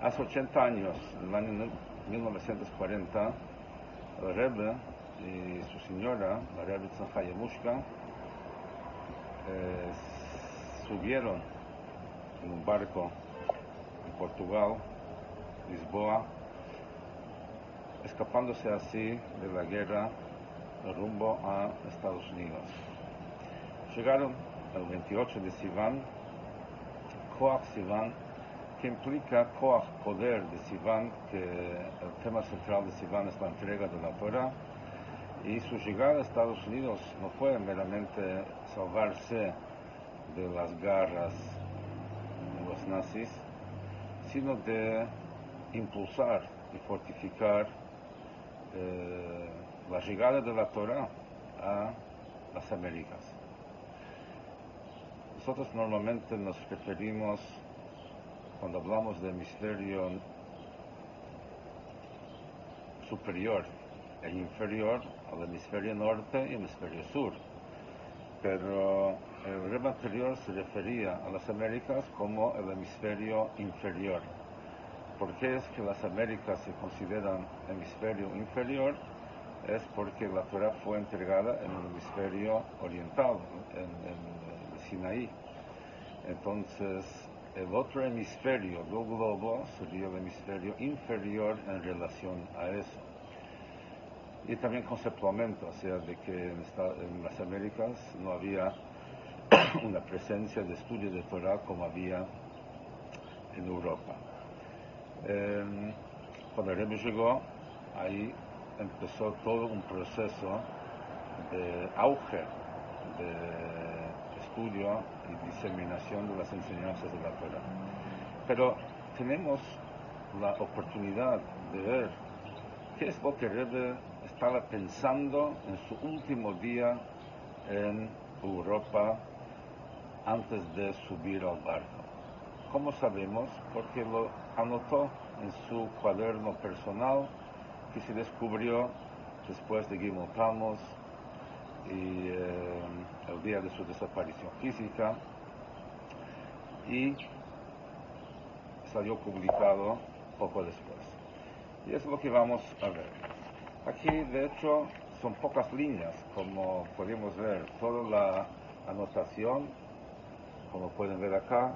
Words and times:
Hace 0.00 0.22
80 0.22 0.64
años, 0.64 0.96
en 1.20 1.28
el 1.28 1.34
año 1.34 1.70
1940, 2.08 3.32
el 4.22 4.34
Rebbe 4.36 4.76
y 5.26 5.60
su 5.72 5.78
señora, 5.88 6.38
la 6.56 6.64
Rebbe 6.64 6.88
Hayemushka, 7.16 7.72
eh, 9.48 9.90
subieron 10.86 11.42
en 12.44 12.52
un 12.52 12.64
barco 12.64 13.10
en 14.06 14.12
Portugal, 14.18 14.76
Lisboa, 15.68 16.24
escapándose 18.04 18.72
así 18.72 19.18
de 19.40 19.52
la 19.52 19.64
guerra 19.64 20.10
rumbo 20.96 21.40
a 21.44 21.70
Estados 21.88 22.22
Unidos. 22.30 22.62
Llegaron 23.96 24.32
el 24.76 24.84
28 24.84 25.40
de 25.40 25.50
Sivan, 25.50 26.02
Koach 27.36 27.64
Sivan, 27.74 28.27
que 28.80 28.88
implica 28.88 29.48
poder 30.04 30.42
de 30.50 30.58
Sivan, 30.58 31.10
que 31.30 31.38
el 31.38 32.12
tema 32.22 32.42
central 32.42 32.84
de 32.86 32.92
Sivan 32.92 33.28
es 33.28 33.40
la 33.40 33.48
entrega 33.48 33.88
de 33.88 34.00
la 34.00 34.10
Torah, 34.18 34.52
y 35.44 35.60
su 35.60 35.76
llegada 35.78 36.18
a 36.18 36.20
Estados 36.22 36.66
Unidos 36.66 37.00
no 37.20 37.30
fue 37.30 37.58
meramente 37.58 38.44
salvarse 38.74 39.52
de 40.34 40.48
las 40.54 40.76
garras 40.80 41.34
de 42.58 42.68
los 42.68 42.88
nazis, 42.88 43.30
sino 44.32 44.56
de 44.56 45.06
impulsar 45.72 46.42
y 46.74 46.78
fortificar 46.86 47.66
eh, 48.74 49.48
la 49.90 50.00
llegada 50.00 50.40
de 50.40 50.54
la 50.54 50.66
Torah 50.68 51.08
a 51.60 51.92
las 52.54 52.72
Américas. 52.72 53.34
Nosotros 55.36 55.74
normalmente 55.74 56.36
nos 56.36 56.56
referimos, 56.68 57.40
cuando 58.60 58.78
hablamos 58.78 59.20
de 59.20 59.30
hemisferio 59.30 60.10
superior 63.08 63.64
e 64.22 64.30
inferior, 64.30 65.00
al 65.32 65.44
hemisferio 65.44 65.94
norte 65.94 66.48
y 66.50 66.54
hemisferio 66.54 67.04
sur. 67.04 67.32
Pero 68.42 69.16
el 69.46 69.70
rema 69.70 69.90
anterior 69.90 70.36
se 70.38 70.52
refería 70.52 71.16
a 71.16 71.30
las 71.30 71.48
Américas 71.48 72.04
como 72.16 72.54
el 72.56 72.70
hemisferio 72.72 73.50
inferior. 73.58 74.22
¿Por 75.18 75.34
qué 75.38 75.56
es 75.56 75.68
que 75.70 75.82
las 75.82 76.02
Américas 76.04 76.60
se 76.60 76.72
consideran 76.74 77.46
hemisferio 77.68 78.34
inferior? 78.36 78.94
Es 79.66 79.82
porque 79.94 80.28
la 80.28 80.42
Torah 80.44 80.72
fue 80.84 80.98
entregada 80.98 81.58
en 81.64 81.70
el 81.70 81.86
hemisferio 81.86 82.62
oriental, 82.80 83.38
en, 83.74 83.90
en 84.08 84.78
Sinaí. 84.88 85.28
Entonces, 86.28 87.27
el 87.58 87.74
otro 87.74 88.04
hemisferio 88.04 88.84
del 88.84 89.04
globo 89.04 89.64
sería 89.78 90.06
el 90.06 90.16
hemisferio 90.16 90.76
inferior 90.78 91.58
en 91.66 91.82
relación 91.82 92.48
a 92.56 92.68
eso. 92.68 93.00
Y 94.46 94.54
también 94.56 94.84
conceptualmente, 94.84 95.66
o 95.66 95.72
sea, 95.72 95.96
de 95.98 96.16
que 96.18 96.32
en, 96.32 96.62
en 97.02 97.24
las 97.24 97.38
Américas 97.40 98.16
no 98.20 98.32
había 98.32 98.72
una 99.82 100.00
presencia 100.00 100.62
de 100.62 100.74
estudio 100.74 101.10
de 101.10 101.22
Torah 101.24 101.58
como 101.62 101.84
había 101.84 102.24
en 103.56 103.66
Europa. 103.66 104.14
Eh, 105.26 105.92
cuando 106.54 106.74
llegó, 106.74 107.42
ahí 107.96 108.32
empezó 108.78 109.32
todo 109.42 109.66
un 109.66 109.82
proceso 109.82 110.60
de 111.50 111.88
auge 111.96 112.44
de 113.18 113.77
estudio 114.58 115.00
y 115.28 115.46
diseminación 115.46 116.28
de 116.28 116.36
las 116.36 116.52
enseñanzas 116.52 117.04
de 117.12 117.20
la 117.20 117.30
Torah. 117.38 117.62
Pero 118.46 118.76
tenemos 119.16 119.60
la 120.40 120.52
oportunidad 120.54 121.40
de 121.72 121.80
ver 121.80 122.10
qué 122.98 123.08
es 123.08 123.22
lo 123.22 123.36
que 123.36 123.48
Rebbe 123.48 123.94
estaba 124.24 124.62
pensando 124.62 125.54
en 125.68 125.78
su 125.88 125.94
último 126.06 126.54
día 126.54 126.98
en 127.70 128.08
Europa 128.42 129.18
antes 130.26 130.74
de 130.74 130.92
subir 131.06 131.42
al 131.44 131.60
barco. 131.60 132.02
¿Cómo 132.72 132.92
sabemos? 132.92 133.48
Porque 133.72 134.04
lo 134.04 134.28
anotó 134.56 135.08
en 135.40 135.52
su 135.68 135.88
cuaderno 136.02 136.54
personal 136.54 137.28
que 137.94 138.00
se 138.00 138.12
descubrió 138.12 138.90
después 139.46 139.88
de 139.88 139.98
Gimel 139.98 140.28
y 141.90 142.28
eh, 142.28 142.80
el 143.28 143.42
día 143.42 143.60
de 143.60 143.70
su 143.70 143.84
desaparición 143.84 144.50
física 144.60 145.14
y 146.88 147.14
salió 148.92 149.16
publicado 149.16 149.98
poco 150.38 150.64
después. 150.64 150.98
Y 151.86 151.94
es 151.94 152.04
lo 152.06 152.18
que 152.18 152.30
vamos 152.30 152.62
a 152.82 152.88
ver. 152.88 153.08
Aquí, 153.86 154.08
de 154.08 154.46
hecho, 154.46 154.86
son 155.20 155.34
pocas 155.34 155.72
líneas, 155.72 156.14
como 156.34 156.84
podemos 156.96 157.36
ver. 157.36 157.64
Toda 157.80 158.08
la 158.08 158.46
anotación, 158.88 159.68
como 160.72 160.90
pueden 160.90 161.20
ver 161.20 161.34
acá, 161.34 161.74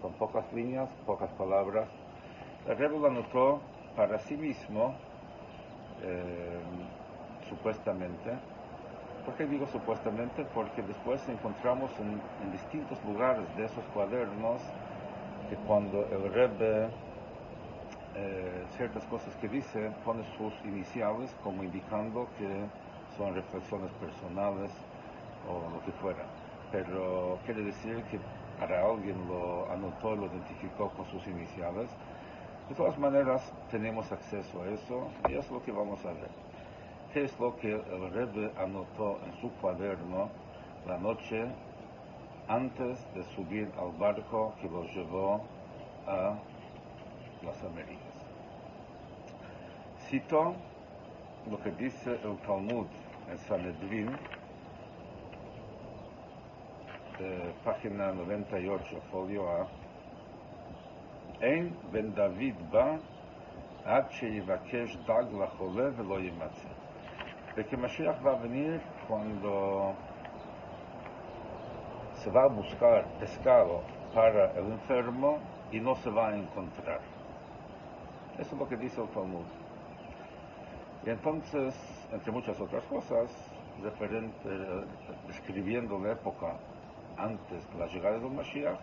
son 0.00 0.12
pocas 0.14 0.50
líneas, 0.52 0.88
pocas 1.06 1.30
palabras. 1.32 1.88
El 2.66 2.76
Rebbe 2.76 2.98
lo 2.98 3.06
anotó 3.06 3.60
para 3.96 4.18
sí 4.18 4.36
mismo, 4.36 4.94
eh, 6.02 6.60
supuestamente. 7.48 8.38
¿Por 9.24 9.34
qué 9.36 9.46
digo 9.46 9.66
supuestamente? 9.68 10.44
Porque 10.52 10.82
después 10.82 11.26
encontramos 11.28 11.90
en, 11.98 12.20
distintos 12.52 13.02
lugares 13.04 13.44
de 13.56 13.64
esos 13.64 13.84
cuadernos 13.94 14.60
que 15.48 15.56
cuando 15.66 16.06
el 16.08 16.32
Rebbe 16.32 16.90
eh, 18.16 18.64
ciertas 18.76 19.02
cosas 19.06 19.34
que 19.36 19.48
dice 19.48 19.90
pone 20.04 20.22
sus 20.36 20.52
iniciales 20.64 21.34
como 21.42 21.64
indicando 21.64 22.28
que 22.38 22.66
son 23.16 23.34
reflexiones 23.34 23.90
personales 23.92 24.70
o 25.48 25.70
lo 25.70 25.82
que 25.84 25.92
fuera. 25.92 26.24
Pero 26.70 27.38
quiere 27.46 27.62
decir 27.62 28.02
que 28.10 28.20
para 28.60 28.84
alguien 28.84 29.16
lo 29.26 29.70
anotó, 29.70 30.14
lo 30.16 30.26
identificó 30.26 30.90
con 30.90 31.06
sus 31.06 31.26
iniciales. 31.26 31.88
De 32.68 32.74
todas 32.74 32.98
maneras, 32.98 33.42
tenemos 33.70 34.10
acceso 34.12 34.62
a 34.62 34.68
eso 34.68 35.08
y 35.28 35.34
es 35.34 35.50
lo 35.50 35.62
que 35.62 35.72
vamos 35.72 36.04
a 36.04 36.12
ver. 36.12 36.53
¿Qué 37.14 37.26
es 37.26 37.38
lo 37.38 37.54
que 37.54 37.70
el 37.70 38.10
Rebbe 38.10 38.50
anotó 38.58 39.20
en 39.24 39.40
su 39.40 39.48
cuaderno 39.60 40.30
la 40.84 40.98
noche 40.98 41.46
antes 42.48 42.98
de 43.14 43.22
subir 43.36 43.70
al 43.78 43.92
barco 43.92 44.52
que 44.60 44.68
lo 44.68 44.82
llevó 44.82 45.40
a 46.08 46.36
las 47.44 47.62
Américas? 47.62 48.14
Cito 50.08 50.56
lo 51.48 51.62
que 51.62 51.70
dice 51.70 52.18
el 52.24 52.36
Talmud 52.38 52.88
en 53.30 53.38
Sanedrin, 53.38 54.10
eh, 57.20 57.54
página 57.64 58.12
98, 58.12 59.00
folio 59.12 59.48
A. 59.48 59.68
En 61.40 61.76
Ben 61.92 62.12
David 62.12 62.56
ba 62.72 62.98
עד 63.84 64.10
שיבקש 64.10 64.96
דג 65.06 65.24
לחולה 65.42 65.88
ולא 65.96 66.20
יימצא. 66.20 66.73
De 67.56 67.64
que 67.64 67.76
Mashiach 67.76 68.24
va 68.24 68.32
a 68.32 68.36
venir 68.36 68.80
cuando 69.06 69.94
se 72.14 72.30
va 72.30 72.42
a 72.42 72.48
buscar 72.48 73.06
pescado 73.20 73.82
para 74.12 74.50
el 74.52 74.72
enfermo 74.72 75.38
y 75.70 75.78
no 75.78 75.94
se 75.96 76.10
va 76.10 76.30
a 76.30 76.36
encontrar. 76.36 77.00
Eso 78.38 78.54
es 78.54 78.58
lo 78.58 78.68
que 78.68 78.76
dice 78.76 79.00
el 79.00 79.08
Talmud. 79.10 79.46
Y 81.06 81.10
entonces, 81.10 81.74
entre 82.10 82.32
muchas 82.32 82.60
otras 82.60 82.82
cosas, 82.84 83.30
referente, 83.82 84.48
describiendo 85.26 85.98
la 85.98 86.12
época 86.12 86.58
antes 87.16 87.70
de 87.72 87.78
la 87.78 87.86
llegada 87.86 88.18
del 88.18 88.30
Mashiach, 88.30 88.80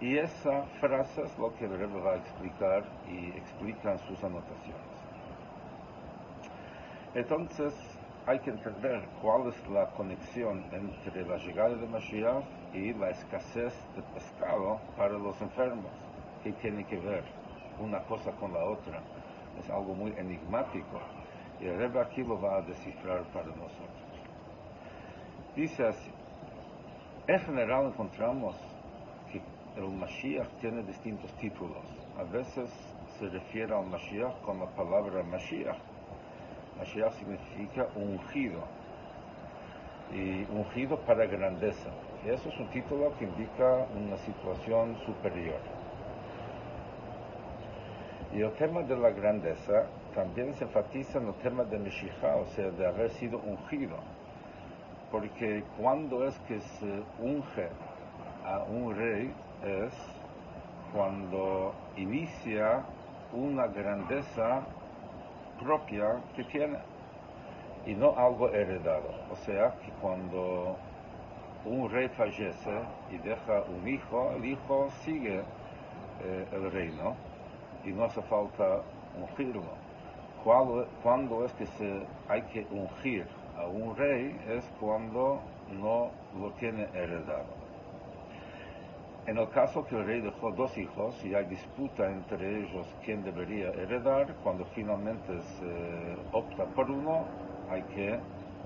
y 0.00 0.16
esa 0.16 0.62
frase 0.80 1.22
es 1.22 1.38
lo 1.38 1.54
que 1.54 1.66
el 1.66 1.78
Rebbe 1.78 2.00
va 2.00 2.14
a 2.14 2.16
explicar 2.16 2.82
y 3.06 3.28
explica 3.36 3.92
en 3.92 3.98
sus 4.00 4.24
anotaciones. 4.24 5.00
Entonces, 7.14 7.99
hay 8.26 8.38
que 8.40 8.50
entender 8.50 9.08
cuál 9.22 9.48
es 9.48 9.68
la 9.68 9.86
conexión 9.92 10.64
entre 10.72 11.24
la 11.26 11.36
llegada 11.38 11.74
de 11.74 11.86
Mashiach 11.86 12.44
y 12.74 12.92
la 12.92 13.10
escasez 13.10 13.74
de 13.96 14.02
pescado 14.14 14.80
para 14.96 15.14
los 15.14 15.40
enfermos. 15.40 15.90
¿Qué 16.44 16.52
tiene 16.52 16.84
que 16.86 16.96
ver 16.98 17.24
una 17.80 18.00
cosa 18.04 18.30
con 18.32 18.52
la 18.52 18.64
otra? 18.64 19.02
Es 19.58 19.68
algo 19.70 19.94
muy 19.94 20.12
enigmático. 20.12 21.00
Y 21.60 21.66
el 21.66 21.78
Rebbe 21.78 22.00
aquí 22.00 22.22
lo 22.22 22.40
va 22.40 22.58
a 22.58 22.62
descifrar 22.62 23.24
para 23.32 23.46
nosotros. 23.46 23.88
Dice 25.56 25.86
así, 25.86 26.10
en 27.26 27.38
general 27.40 27.86
encontramos 27.86 28.56
que 29.30 29.42
el 29.80 29.90
Mashiach 29.90 30.48
tiene 30.60 30.82
distintos 30.82 31.32
títulos. 31.34 31.84
A 32.18 32.24
veces 32.24 32.70
se 33.18 33.28
refiere 33.28 33.74
al 33.74 33.86
Mashiach 33.86 34.40
con 34.42 34.60
la 34.60 34.66
palabra 34.66 35.22
Mashiach. 35.24 35.89
Mashiach 36.80 37.12
significa 37.12 37.86
ungido. 37.94 38.64
Y 40.12 40.44
ungido 40.50 40.98
para 41.00 41.26
grandeza. 41.26 41.90
Eso 42.24 42.48
es 42.48 42.58
un 42.58 42.68
título 42.70 43.12
que 43.18 43.26
indica 43.26 43.86
una 43.94 44.16
situación 44.16 44.96
superior. 45.04 45.60
Y 48.32 48.40
el 48.40 48.52
tema 48.52 48.82
de 48.82 48.96
la 48.96 49.10
grandeza 49.10 49.86
también 50.14 50.54
se 50.54 50.64
enfatiza 50.64 51.18
en 51.18 51.28
el 51.28 51.34
tema 51.34 51.64
de 51.64 51.78
Meshijá, 51.78 52.36
o 52.36 52.46
sea, 52.46 52.70
de 52.70 52.86
haber 52.86 53.10
sido 53.10 53.38
ungido. 53.38 53.96
Porque 55.10 55.62
cuando 55.78 56.26
es 56.26 56.38
que 56.40 56.60
se 56.60 57.02
unge 57.20 57.68
a 58.44 58.64
un 58.64 58.94
rey 58.96 59.32
es 59.64 59.92
cuando 60.92 61.74
inicia 61.96 62.84
una 63.32 63.66
grandeza 63.66 64.66
propia 65.62 66.20
que 66.34 66.44
tiene 66.44 66.78
y 67.86 67.94
no 67.94 68.14
algo 68.16 68.48
heredado. 68.50 69.10
O 69.30 69.36
sea, 69.36 69.74
que 69.84 69.90
cuando 70.00 70.76
un 71.64 71.90
rey 71.90 72.08
fallece 72.08 72.70
y 73.10 73.18
deja 73.18 73.62
un 73.68 73.86
hijo, 73.86 74.32
el 74.36 74.44
hijo 74.44 74.88
sigue 75.04 75.42
eh, 76.22 76.46
el 76.52 76.72
reino 76.72 77.14
y 77.84 77.90
no 77.90 78.04
hace 78.04 78.22
falta 78.22 78.82
ungirlo. 79.18 79.62
Cuando, 80.44 80.86
cuando 81.02 81.44
es 81.44 81.52
que 81.54 81.66
se 81.66 82.06
hay 82.28 82.42
que 82.42 82.66
ungir 82.70 83.26
a 83.58 83.66
un 83.66 83.94
rey 83.96 84.38
es 84.48 84.64
cuando 84.80 85.40
no 85.70 86.10
lo 86.38 86.50
tiene 86.52 86.88
heredado. 86.94 87.59
En 89.26 89.36
el 89.36 89.48
caso 89.50 89.84
que 89.84 89.96
el 89.96 90.06
rey 90.06 90.20
dejó 90.22 90.50
dos 90.52 90.76
hijos 90.78 91.22
y 91.24 91.34
hay 91.34 91.44
disputa 91.44 92.06
entre 92.06 92.62
ellos 92.62 92.86
quién 93.04 93.22
debería 93.22 93.68
heredar, 93.68 94.34
cuando 94.42 94.64
finalmente 94.74 95.40
se 95.40 96.16
opta 96.32 96.64
por 96.74 96.90
uno, 96.90 97.26
hay 97.70 97.82
que 97.94 98.18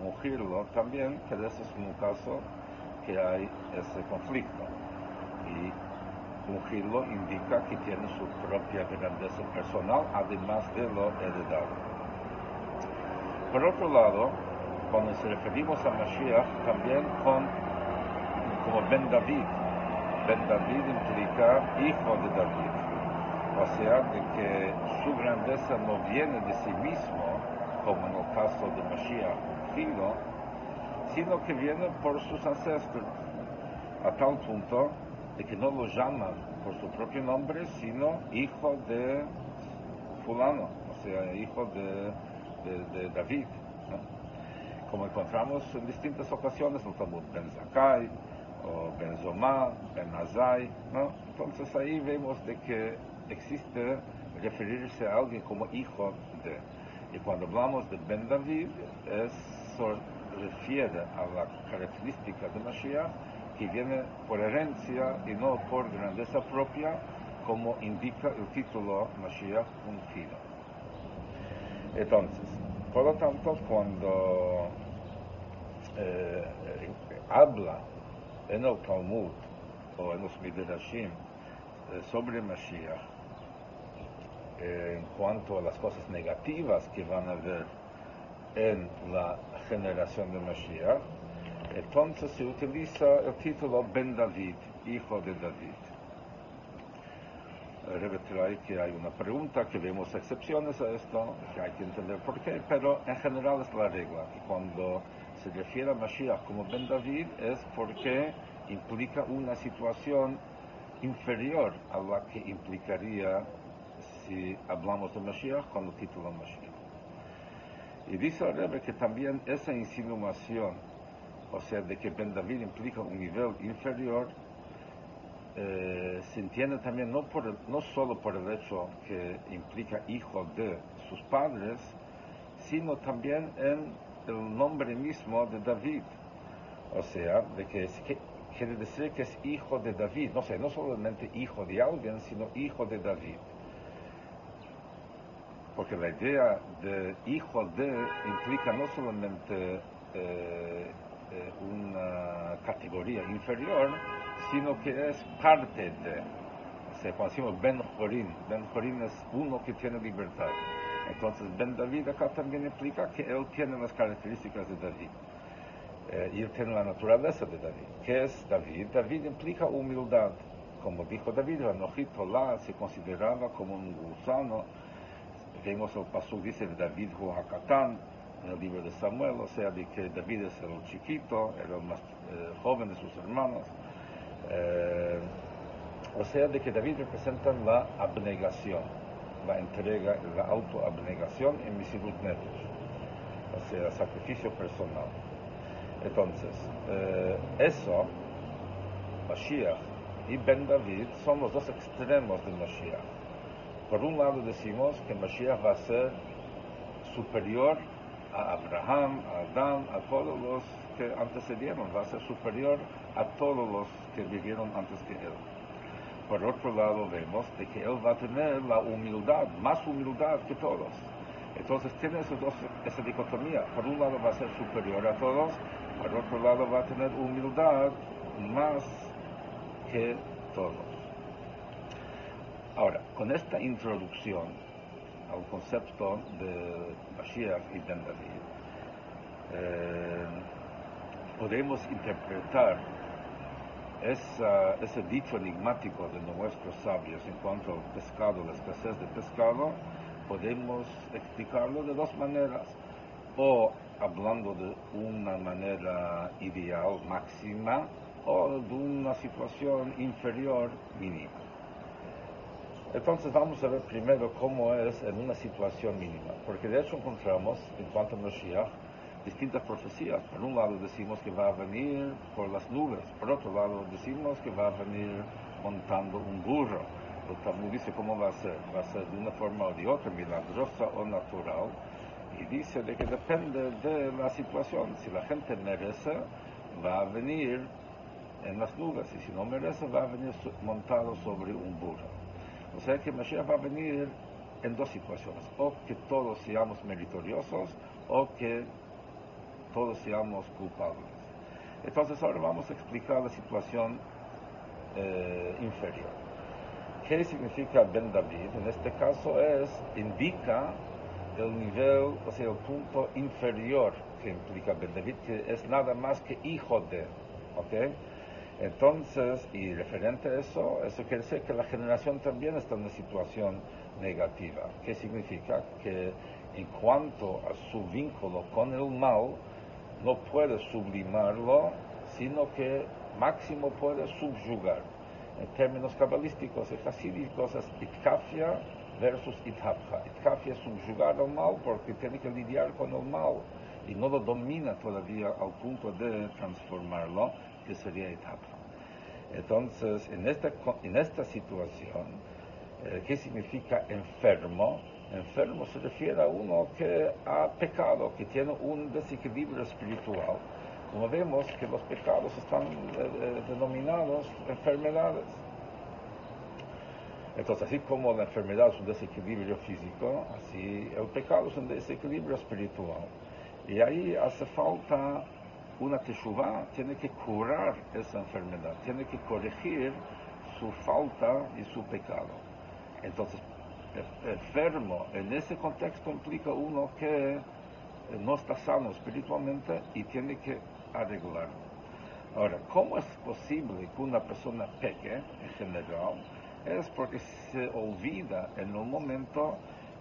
ungirlo 0.03 0.65
también, 0.73 1.21
pero 1.29 1.47
ese 1.47 1.61
es 1.63 1.75
un 1.77 1.93
caso 1.95 2.41
que 3.05 3.19
hay 3.19 3.49
ese 3.77 4.01
conflicto. 4.09 4.65
Y 5.47 6.51
ungirlo 6.51 7.05
indica 7.05 7.63
que 7.65 7.77
tiene 7.79 8.09
su 8.17 8.25
propia 8.47 8.85
grandeza 8.85 9.43
personal, 9.55 10.07
además 10.15 10.73
de 10.75 10.83
lo 10.83 11.09
heredado. 11.21 11.67
Por 13.53 13.65
otro 13.65 13.89
lado, 13.89 14.31
cuando 14.91 15.11
nos 15.11 15.23
referimos 15.25 15.85
a 15.85 15.91
Mashiach, 15.91 16.47
también 16.65 17.03
con, 17.25 17.47
como 18.65 18.89
Ben 18.89 19.11
David, 19.11 19.45
Ben 20.27 20.49
David 20.49 20.85
implica 20.89 21.63
hijo 21.79 22.17
de 22.23 22.29
David, 22.31 22.73
o 23.61 23.67
sea, 23.77 24.01
de 24.11 24.21
que 24.35 24.75
su 25.03 25.15
grandeza 25.17 25.77
no 25.77 25.99
viene 26.09 26.41
de 26.41 26.55
sí 26.65 26.73
mismo, 26.83 27.25
como 27.85 28.07
en 28.07 28.15
el 28.15 28.35
caso 28.35 28.65
de 28.75 28.83
Mashiach 28.85 29.37
ungido, 29.69 30.15
sino 31.15 31.45
que 31.45 31.53
viene 31.53 31.89
por 32.03 32.19
sus 32.21 32.45
ancestros, 32.47 33.05
a 34.03 34.11
tal 34.13 34.39
punto 34.39 34.91
de 35.37 35.45
que 35.45 35.57
no 35.57 35.71
lo 35.71 35.87
llaman 35.89 36.33
por 36.65 36.75
su 36.81 36.89
propio 36.97 37.23
nombre, 37.23 37.67
sino 37.81 38.21
hijo 38.33 38.77
de 38.89 39.25
fulano, 40.25 40.69
o 40.91 41.03
sea, 41.03 41.35
hijo 41.35 41.67
de, 41.75 42.13
David. 43.15 43.47
Como 44.91 45.05
encontramos 45.05 45.63
en 45.75 45.87
distintas 45.87 46.33
ocasiones 46.33 46.83
en 46.83 46.89
el 46.89 46.95
Talmud, 46.95 47.23
Ben 47.35 47.51
Zakai, 47.51 48.09
o 48.65 48.91
Ben 48.99 49.17
Zomá, 49.19 49.71
Ben 49.95 50.15
Azai, 50.15 50.71
¿no? 50.93 51.13
Entonces 51.29 51.75
ahí 51.77 52.01
vemos 52.01 52.45
de 52.47 52.57
que 52.61 52.97
existe 53.29 53.99
referirse 54.43 55.07
a 55.07 55.17
alguien 55.17 55.43
como 55.43 55.67
hijo 55.73 56.13
de. 56.43 56.59
Y 57.17 57.19
cuando 57.21 57.47
hablamos 57.47 57.89
de 57.91 57.97
Ben 58.09 58.29
David, 58.29 58.69
eso 59.07 59.99
refiere 60.41 61.01
a 61.01 61.27
la 61.35 61.47
característica 61.71 62.49
de 62.49 62.61
Mashiach 62.61 63.11
que 63.59 63.69
viene 63.69 64.03
por 64.27 64.41
herencia 64.41 65.17
y 65.27 65.31
no 65.35 65.57
por 65.71 65.89
grandeza 65.93 66.41
propia, 66.51 66.99
como 67.47 67.77
indica 67.81 68.29
el 68.29 68.47
título 68.49 69.09
Mashiach 69.23 69.67
ungido. 69.87 70.37
Entonces, 71.95 72.41
por 72.93 73.05
lo 73.05 73.15
tanto, 73.15 73.57
cuando 73.69 74.69
eh, 75.97 76.45
habla 77.31 77.79
en 78.49 78.65
el 78.65 78.79
Talmud 78.79 79.31
o 79.99 80.13
en 80.13 80.23
los 80.23 80.41
Midrashim 80.41 81.07
eh, 81.07 82.03
sobre 82.11 82.41
Mashiach, 82.43 83.01
eh, 84.61 84.99
en 84.99 85.05
cuanto 85.17 85.59
a 85.59 85.63
las 85.63 85.79
cosas 85.79 86.09
negativas 86.11 86.89
que 86.95 87.05
van 87.05 87.29
a 87.29 87.33
haber 87.33 87.67
en 88.57 88.89
la 89.13 89.39
generación 89.69 90.33
de 90.33 90.41
Mashiach, 90.41 91.01
entonces 91.75 92.31
se 92.33 92.45
utiliza 92.45 93.05
el 93.27 93.35
título 93.37 93.85
Ben 93.93 94.15
David, 94.17 94.55
hijo 94.87 95.21
de 95.21 95.35
David. 95.35 95.75
Rebbe 98.01 98.19
trae 98.31 98.59
que 98.67 98.81
hay 98.81 98.93
una 98.93 99.11
pregunta, 99.11 99.67
que 99.69 99.79
vemos 99.79 100.15
excepciones 100.15 100.81
a 100.81 100.91
esto, 100.91 101.35
que 101.55 101.61
hay 101.61 101.71
que 101.73 101.85
entender 101.85 102.19
por 102.21 102.41
qué, 102.41 102.63
pero 102.69 103.01
en 103.07 103.17
general 103.17 103.61
es 103.61 103.75
la 103.75 103.89
regla, 103.89 104.25
cuando 104.49 105.03
se 105.45 105.51
refiere 105.51 105.91
a 105.91 105.95
Mashiach 105.95 106.43
como 106.47 106.65
Ben 106.65 106.89
David 106.89 107.27
es 107.39 107.59
porque 107.77 108.33
implica 108.71 109.25
una 109.25 109.55
situación 109.55 110.39
inferior 111.03 111.75
a 111.93 111.99
la 111.99 112.25
que 112.27 112.39
implicaría 112.39 113.45
si 113.99 114.57
hablamos 114.69 115.13
de 115.13 115.21
Mashiach 115.21 115.69
con 115.69 115.85
el 115.85 115.95
título 115.97 116.33
Mashiach. 116.33 116.73
Y 118.09 118.17
dice 118.17 118.49
el 118.49 118.57
Rebbe 118.57 118.81
que 118.81 118.95
también 118.95 119.43
esa 119.45 119.73
insinuación, 119.73 120.77
o 121.53 121.61
sea, 121.61 121.83
de 121.83 121.99
que 121.99 122.09
Ben 122.09 122.33
David 122.33 122.61
implica 122.61 123.03
un 123.03 123.19
nivel 123.19 123.55
inferior, 123.61 124.29
eh, 125.57 126.21
se 126.23 126.41
entiende 126.41 126.79
también 126.79 127.13
no, 127.13 127.29
por 127.29 127.45
no 127.69 127.83
solo 127.95 128.19
por 128.19 128.35
el 128.35 128.51
hecho 128.51 128.89
que 129.07 129.39
implica 129.51 130.03
hijo 130.09 130.47
de 130.57 130.79
sus 131.09 131.21
padres, 131.25 131.79
sino 132.57 132.97
también 132.97 133.53
en 133.59 133.93
el 134.27 134.57
nombre 134.57 134.95
mismo 134.95 135.47
de 135.47 135.61
David. 135.61 136.03
O 136.95 137.03
sea, 137.03 137.43
de 137.57 137.67
que, 137.67 137.89
quiere 138.57 138.77
decir 138.77 139.11
que 139.13 139.23
es 139.23 139.39
hijo 139.43 139.79
de 139.81 139.93
David, 139.93 140.31
no 140.35 140.43
sé, 140.43 140.59
no 140.59 140.71
solamente 140.71 141.31
hijo 141.35 141.65
de 141.67 141.83
alguien, 141.83 142.21
sino 142.21 142.49
hijo 142.55 142.87
de 142.87 142.99
David. 142.99 143.37
Porque 145.75 145.97
la 145.97 146.09
idea 146.09 146.61
de 146.81 147.17
hijo 147.27 147.65
de 147.77 147.89
implica 148.27 148.73
no 148.73 148.87
solamente 148.95 149.81
eh, 150.15 150.91
eh, 151.33 151.53
una 151.61 152.57
categoría 152.65 153.25
inferior, 153.25 153.91
sino 154.53 154.81
que 154.83 155.11
es 155.11 155.25
parte 155.43 155.91
de. 155.91 156.23
O 156.93 156.97
sea, 157.03 157.13
cuando 157.17 157.31
decimos 157.31 157.61
Ben 157.61 157.83
es 159.03 159.27
uno 159.33 159.61
que 159.65 159.73
tiene 159.75 159.99
libertad. 159.99 160.47
Entonces, 161.13 161.47
Ben 161.57 161.77
David 161.77 162.09
acá 162.09 162.29
también 162.29 162.65
implica 162.65 163.11
que 163.11 163.23
él 163.23 163.47
tiene 163.55 163.79
las 163.79 163.93
características 163.93 164.69
de 164.69 164.77
David. 164.77 165.11
Eh, 166.11 166.31
y 166.35 166.43
él 166.43 166.51
tiene 166.51 166.75
la 166.75 166.85
naturaleza 166.85 167.45
de 167.47 167.59
David. 167.59 167.87
¿Qué 168.05 168.25
es 168.25 168.49
David? 168.49 168.89
David 168.93 169.25
implica 169.25 169.67
humildad. 169.67 170.33
Como 170.83 171.05
dijo 171.05 171.33
David, 171.33 171.63
el 171.63 171.79
nojito 171.79 172.25
la 172.27 172.59
se 172.59 172.75
consideraba 172.75 173.49
como 173.51 173.75
un 173.75 173.95
gusano. 173.97 174.65
Vemos 175.65 175.97
el 175.97 176.05
paso 176.05 176.37
dice 176.37 176.67
David 176.67 177.09
Hakatán 177.15 177.99
en 178.45 178.51
el 178.51 178.61
libro 178.61 178.83
de 178.83 178.91
Samuel, 178.91 179.41
o 179.41 179.47
sea, 179.47 179.71
de 179.71 179.87
que 179.87 180.11
David 180.11 180.43
es 180.43 180.63
el 180.63 180.83
chiquito, 180.85 181.55
era 181.65 181.77
el 181.77 181.83
más 181.83 182.01
eh, 182.01 182.53
joven 182.63 182.91
de 182.91 182.97
sus 182.97 183.17
hermanos. 183.17 183.67
Eh, 184.51 185.19
o 186.19 186.25
sea, 186.25 186.49
de 186.49 186.61
que 186.61 186.71
David 186.71 186.99
representa 186.99 187.51
la 187.65 187.87
abnegación 187.99 188.83
la 189.47 189.59
entrega, 189.59 190.17
la 190.37 190.45
autoabnegación 190.45 191.57
en 191.67 191.79
Misirut 191.79 192.15
Nefesh, 192.23 192.67
o 193.57 193.71
sea, 193.71 193.91
sacrificio 193.93 194.51
personal. 194.53 195.07
Entonces, 196.05 196.55
eh, 196.89 197.37
eso, 197.59 198.07
Mashiach 199.29 199.79
y 200.29 200.37
Ben 200.39 200.67
David 200.67 201.07
son 201.25 201.41
los 201.41 201.53
dos 201.53 201.69
extremos 201.69 202.45
de 202.45 202.53
Mashiach. 202.53 203.01
Por 203.91 204.03
un 204.03 204.19
lado 204.19 204.43
decimos 204.43 204.97
que 205.07 205.15
Mashiach 205.15 205.65
va 205.65 205.73
a 205.73 205.77
ser 205.77 206.13
superior 207.15 207.79
a 208.35 208.53
Abraham, 208.55 209.21
a 209.29 209.51
Adán, 209.51 209.87
a 209.93 210.01
todos 210.11 210.39
los 210.41 210.63
que 210.99 211.13
antecedieron, 211.21 211.89
va 211.95 212.01
a 212.01 212.05
ser 212.05 212.21
superior 212.23 212.79
a 213.15 213.25
todos 213.37 213.69
los 213.71 213.89
que 214.15 214.23
vivieron 214.25 214.71
antes 214.75 215.01
que 215.03 215.13
él. 215.13 215.54
Por 216.29 216.43
otro 216.43 216.75
lado, 216.75 217.09
vemos 217.11 217.47
de 217.59 217.67
que 217.67 217.83
él 217.83 217.99
va 218.05 218.13
a 218.13 218.17
tener 218.17 218.63
la 218.63 218.79
humildad, 218.79 219.47
más 219.61 219.87
humildad 219.87 220.41
que 220.49 220.55
todos. 220.55 220.93
Entonces 221.57 221.93
tiene 222.01 222.19
dos, 222.19 222.55
esa 222.85 223.03
dicotomía. 223.03 223.65
Por 223.75 223.87
un 223.87 224.01
lado 224.01 224.19
va 224.25 224.31
a 224.31 224.33
ser 224.33 224.49
superior 224.57 225.07
a 225.07 225.15
todos, 225.17 225.55
por 226.03 226.15
otro 226.15 226.39
lado 226.41 226.71
va 226.71 226.81
a 226.81 226.87
tener 226.87 227.11
humildad 227.13 227.93
más 228.39 228.85
que 229.93 230.17
todos. 230.55 230.95
Ahora, 232.77 233.01
con 233.15 233.31
esta 233.31 233.61
introducción 233.61 234.49
al 235.33 235.45
concepto 235.51 236.21
de 236.41 236.95
Mashiach 237.17 237.63
y 237.73 237.79
Ben 237.79 238.03
David, 238.05 238.43
eh, 239.53 240.27
podemos 241.39 241.81
interpretar 241.91 242.79
ese 244.03 245.03
dicho 245.11 245.37
enigmático 245.37 246.09
de 246.09 246.21
nuestros 246.33 246.75
sabios 246.83 247.21
en 247.27 247.35
cuanto 247.43 247.73
al 247.73 247.83
pescado, 247.95 248.45
la 248.45 248.53
escasez 248.53 248.99
de 248.99 249.07
pescado, 249.15 249.73
podemos 250.29 250.87
explicarlo 251.13 251.83
de 251.83 251.95
dos 251.95 252.15
maneras. 252.17 252.67
O 253.37 253.73
hablando 254.01 254.55
de 254.55 254.77
una 254.95 255.37
manera 255.39 256.31
ideal 256.41 257.01
máxima 257.09 257.87
o 258.27 258.61
de 258.61 258.75
una 258.75 259.15
situación 259.15 259.93
inferior 259.99 260.71
mínima. 261.01 261.31
Entonces 262.95 263.33
vamos 263.33 263.63
a 263.65 263.69
ver 263.69 263.81
primero 263.83 264.33
cómo 264.35 264.73
es 264.75 265.03
en 265.03 265.19
una 265.19 265.35
situación 265.35 265.99
mínima, 265.99 266.33
porque 266.47 266.69
de 266.69 266.81
hecho 266.81 266.97
encontramos 266.97 267.59
en 267.79 267.87
cuanto 267.87 268.15
a 268.15 268.19
Mashiach 268.21 268.69
distintas 269.25 269.63
profecías. 269.63 270.23
Por 270.25 270.43
un 270.43 270.55
lado 270.55 270.79
decimos 270.79 271.19
que 271.21 271.31
va 271.31 271.49
a 271.49 271.53
venir 271.53 272.13
por 272.37 272.49
las 272.49 272.69
nubes, 272.71 273.05
por 273.19 273.31
otro 273.31 273.53
lado 273.53 273.85
decimos 273.91 274.39
que 274.41 274.51
va 274.51 274.69
a 274.69 274.71
venir 274.71 275.23
montando 275.63 276.19
un 276.19 276.43
burro. 276.43 276.81
El 277.29 277.37
Talmud 277.37 277.71
dice 277.71 277.91
cómo 277.93 278.19
va 278.19 278.29
a 278.29 278.33
ser, 278.33 278.57
va 278.75 278.81
a 278.81 278.85
ser 278.85 279.07
de 279.07 279.19
una 279.19 279.31
forma 279.33 279.67
o 279.67 279.73
de 279.73 279.87
otra, 279.87 280.11
milagrosa 280.11 280.85
o 280.95 281.05
natural, 281.07 281.71
y 282.39 282.45
dice 282.45 282.83
de 282.83 282.95
que 282.97 283.07
depende 283.07 283.71
de 283.83 284.13
la 284.13 284.29
situación. 284.29 284.95
Si 284.99 285.11
la 285.11 285.23
gente 285.23 285.57
merece, 285.57 286.19
va 286.85 287.01
a 287.01 287.05
venir 287.05 287.67
en 288.45 288.59
las 288.59 288.77
nubes, 288.77 289.11
y 289.15 289.19
si 289.21 289.33
no 289.33 289.47
merece, 289.47 289.87
va 289.89 290.03
a 290.03 290.07
venir 290.07 290.35
montado 290.63 291.17
sobre 291.17 291.55
un 291.55 291.81
burro. 291.81 292.09
O 292.77 292.81
sea 292.81 292.99
que 292.99 293.11
Mashiach 293.11 293.49
va 293.49 293.55
a 293.55 293.59
venir 293.59 294.07
en 294.63 294.77
dos 294.77 294.91
situaciones, 294.91 295.51
o 295.57 295.73
que 295.87 295.95
todos 296.09 296.39
seamos 296.41 296.83
meritoriosos, 296.85 297.71
o 298.09 298.29
que 298.35 298.65
todos 299.75 299.99
seamos 299.99 300.47
culpables. 300.57 301.05
Entonces 301.85 302.23
ahora 302.23 302.41
vamos 302.41 302.71
a 302.71 302.73
explicar 302.73 303.21
la 303.21 303.29
situación 303.29 303.99
eh, 304.97 305.57
inferior. 305.61 306.09
¿Qué 307.07 307.23
significa 307.25 307.83
Ben 307.83 308.11
David? 308.13 308.49
En 308.57 308.69
este 308.69 308.91
caso 308.93 309.39
es, 309.39 309.69
indica 309.97 310.73
el 311.37 311.59
nivel, 311.59 312.17
o 312.27 312.31
sea, 312.31 312.47
el 312.47 312.57
punto 312.59 313.11
inferior 313.15 313.93
que 314.23 314.31
implica 314.31 314.73
Ben 314.73 314.95
David, 314.95 315.17
que 315.27 315.53
es 315.53 315.69
nada 315.69 315.93
más 315.93 316.23
que 316.23 316.39
hijo 316.45 316.81
de, 316.81 317.03
¿ok? 317.57 317.93
Entonces, 318.61 319.47
y 319.53 319.75
referente 319.75 320.29
a 320.29 320.39
eso, 320.39 320.83
eso 320.85 321.03
quiere 321.03 321.19
decir 321.19 321.43
que 321.43 321.53
la 321.53 321.65
generación 321.65 322.21
también 322.21 322.57
está 322.57 322.77
en 322.77 322.83
una 322.83 322.91
situación 322.91 323.61
negativa. 324.01 324.71
¿Qué 324.85 324.95
significa? 324.95 325.63
Que 325.83 326.13
en 326.55 326.65
cuanto 326.81 327.41
a 327.51 327.55
su 327.73 327.85
vínculo 327.89 328.45
con 328.55 328.73
el 328.73 328.89
mal, 328.89 329.35
no 330.05 330.17
puede 330.31 330.59
sublimarlo, 330.71 331.73
sino 332.17 332.53
que 332.55 332.87
máximo 333.19 333.71
puede 333.71 334.07
subyugar. 334.19 334.83
En 335.41 335.47
términos 335.57 335.95
cabalísticos 335.97 336.71
y 336.71 336.89
hasídicos 336.89 337.55
es 337.55 337.67
itkafia 337.81 338.61
versus 339.01 339.35
ithapja. 339.45 340.03
Itkafia 340.07 340.53
es 340.53 340.59
subyugar 340.61 341.17
al 341.19 341.29
mal 341.29 341.57
porque 341.65 341.95
tiene 341.95 342.19
que 342.19 342.31
lidiar 342.31 342.73
con 342.75 342.93
el 342.93 343.03
mal 343.03 343.39
y 343.89 343.95
no 343.95 344.09
lo 344.09 344.21
domina 344.21 344.75
todavía 344.75 345.29
al 345.41 345.53
punto 345.61 345.91
de 345.93 346.29
transformarlo, 346.37 347.33
que 347.67 347.75
sería 347.75 348.11
ithapja. 348.11 348.57
Entonces, 349.35 350.09
en 350.11 350.29
esta, 350.29 350.53
en 350.83 350.97
esta 350.97 351.25
situación, 351.25 352.07
eh, 352.85 353.03
¿qué 353.07 353.17
significa 353.17 353.85
enfermo? 353.89 354.81
Enfermo 355.13 355.67
se 355.67 355.79
refiere 355.79 356.21
a 356.23 356.27
uno 356.27 356.69
que 356.77 357.11
ha 357.27 357.49
pecado, 357.59 358.13
que 358.17 358.25
tiene 358.27 358.53
un 358.61 358.93
desequilibrio 358.93 359.63
espiritual. 359.63 360.39
Como 360.93 361.09
vemos 361.09 361.47
que 361.59 361.67
los 361.67 361.81
pecados 361.83 362.37
están 362.39 362.63
eh, 362.63 363.11
eh, 363.21 363.43
denominados 363.49 364.27
enfermedades. 364.49 365.25
Entonces, 367.37 367.67
así 367.67 367.79
como 367.81 368.13
la 368.13 368.25
enfermedad 368.25 368.69
es 368.69 368.81
un 368.81 368.87
desequilibrio 368.87 369.57
físico, 369.59 370.25
así 370.37 370.93
el 370.97 371.07
pecado 371.09 371.49
es 371.49 371.57
un 371.57 371.67
desequilibrio 371.69 372.37
espiritual. 372.37 373.07
Y 373.67 373.81
ahí 373.81 374.15
hace 374.15 374.47
falta 374.47 375.25
una 375.81 375.99
teshuvah, 375.99 376.67
tiene 376.75 376.95
que 376.97 377.09
curar 377.11 377.75
esa 377.93 378.21
enfermedad, 378.21 378.75
tiene 378.85 379.05
que 379.07 379.19
corregir 379.21 379.93
su 380.61 380.71
falta 380.85 381.49
y 381.59 381.65
su 381.73 381.83
pecado. 381.85 382.31
Entonces, 383.03 383.41
enfermo 384.25 385.07
en 385.13 385.33
ese 385.33 385.57
contexto 385.57 386.11
implica 386.11 386.51
uno 386.53 386.91
que 386.99 387.41
no 388.19 388.35
está 388.35 388.57
sano 388.57 388.91
espiritualmente 388.91 389.81
y 389.95 390.05
tiene 390.05 390.37
que 390.39 390.59
arreglarlo. 390.93 391.75
Ahora, 392.37 392.59
¿cómo 392.73 392.99
es 392.99 393.05
posible 393.25 393.89
que 393.95 394.03
una 394.03 394.21
persona 394.21 394.67
peque 394.81 395.15
en 395.15 395.49
general? 395.57 396.15
Es 396.67 396.89
porque 396.91 397.19
se 397.19 397.69
olvida 397.69 398.51
en 398.57 398.75
un 398.75 398.91
momento 398.91 399.57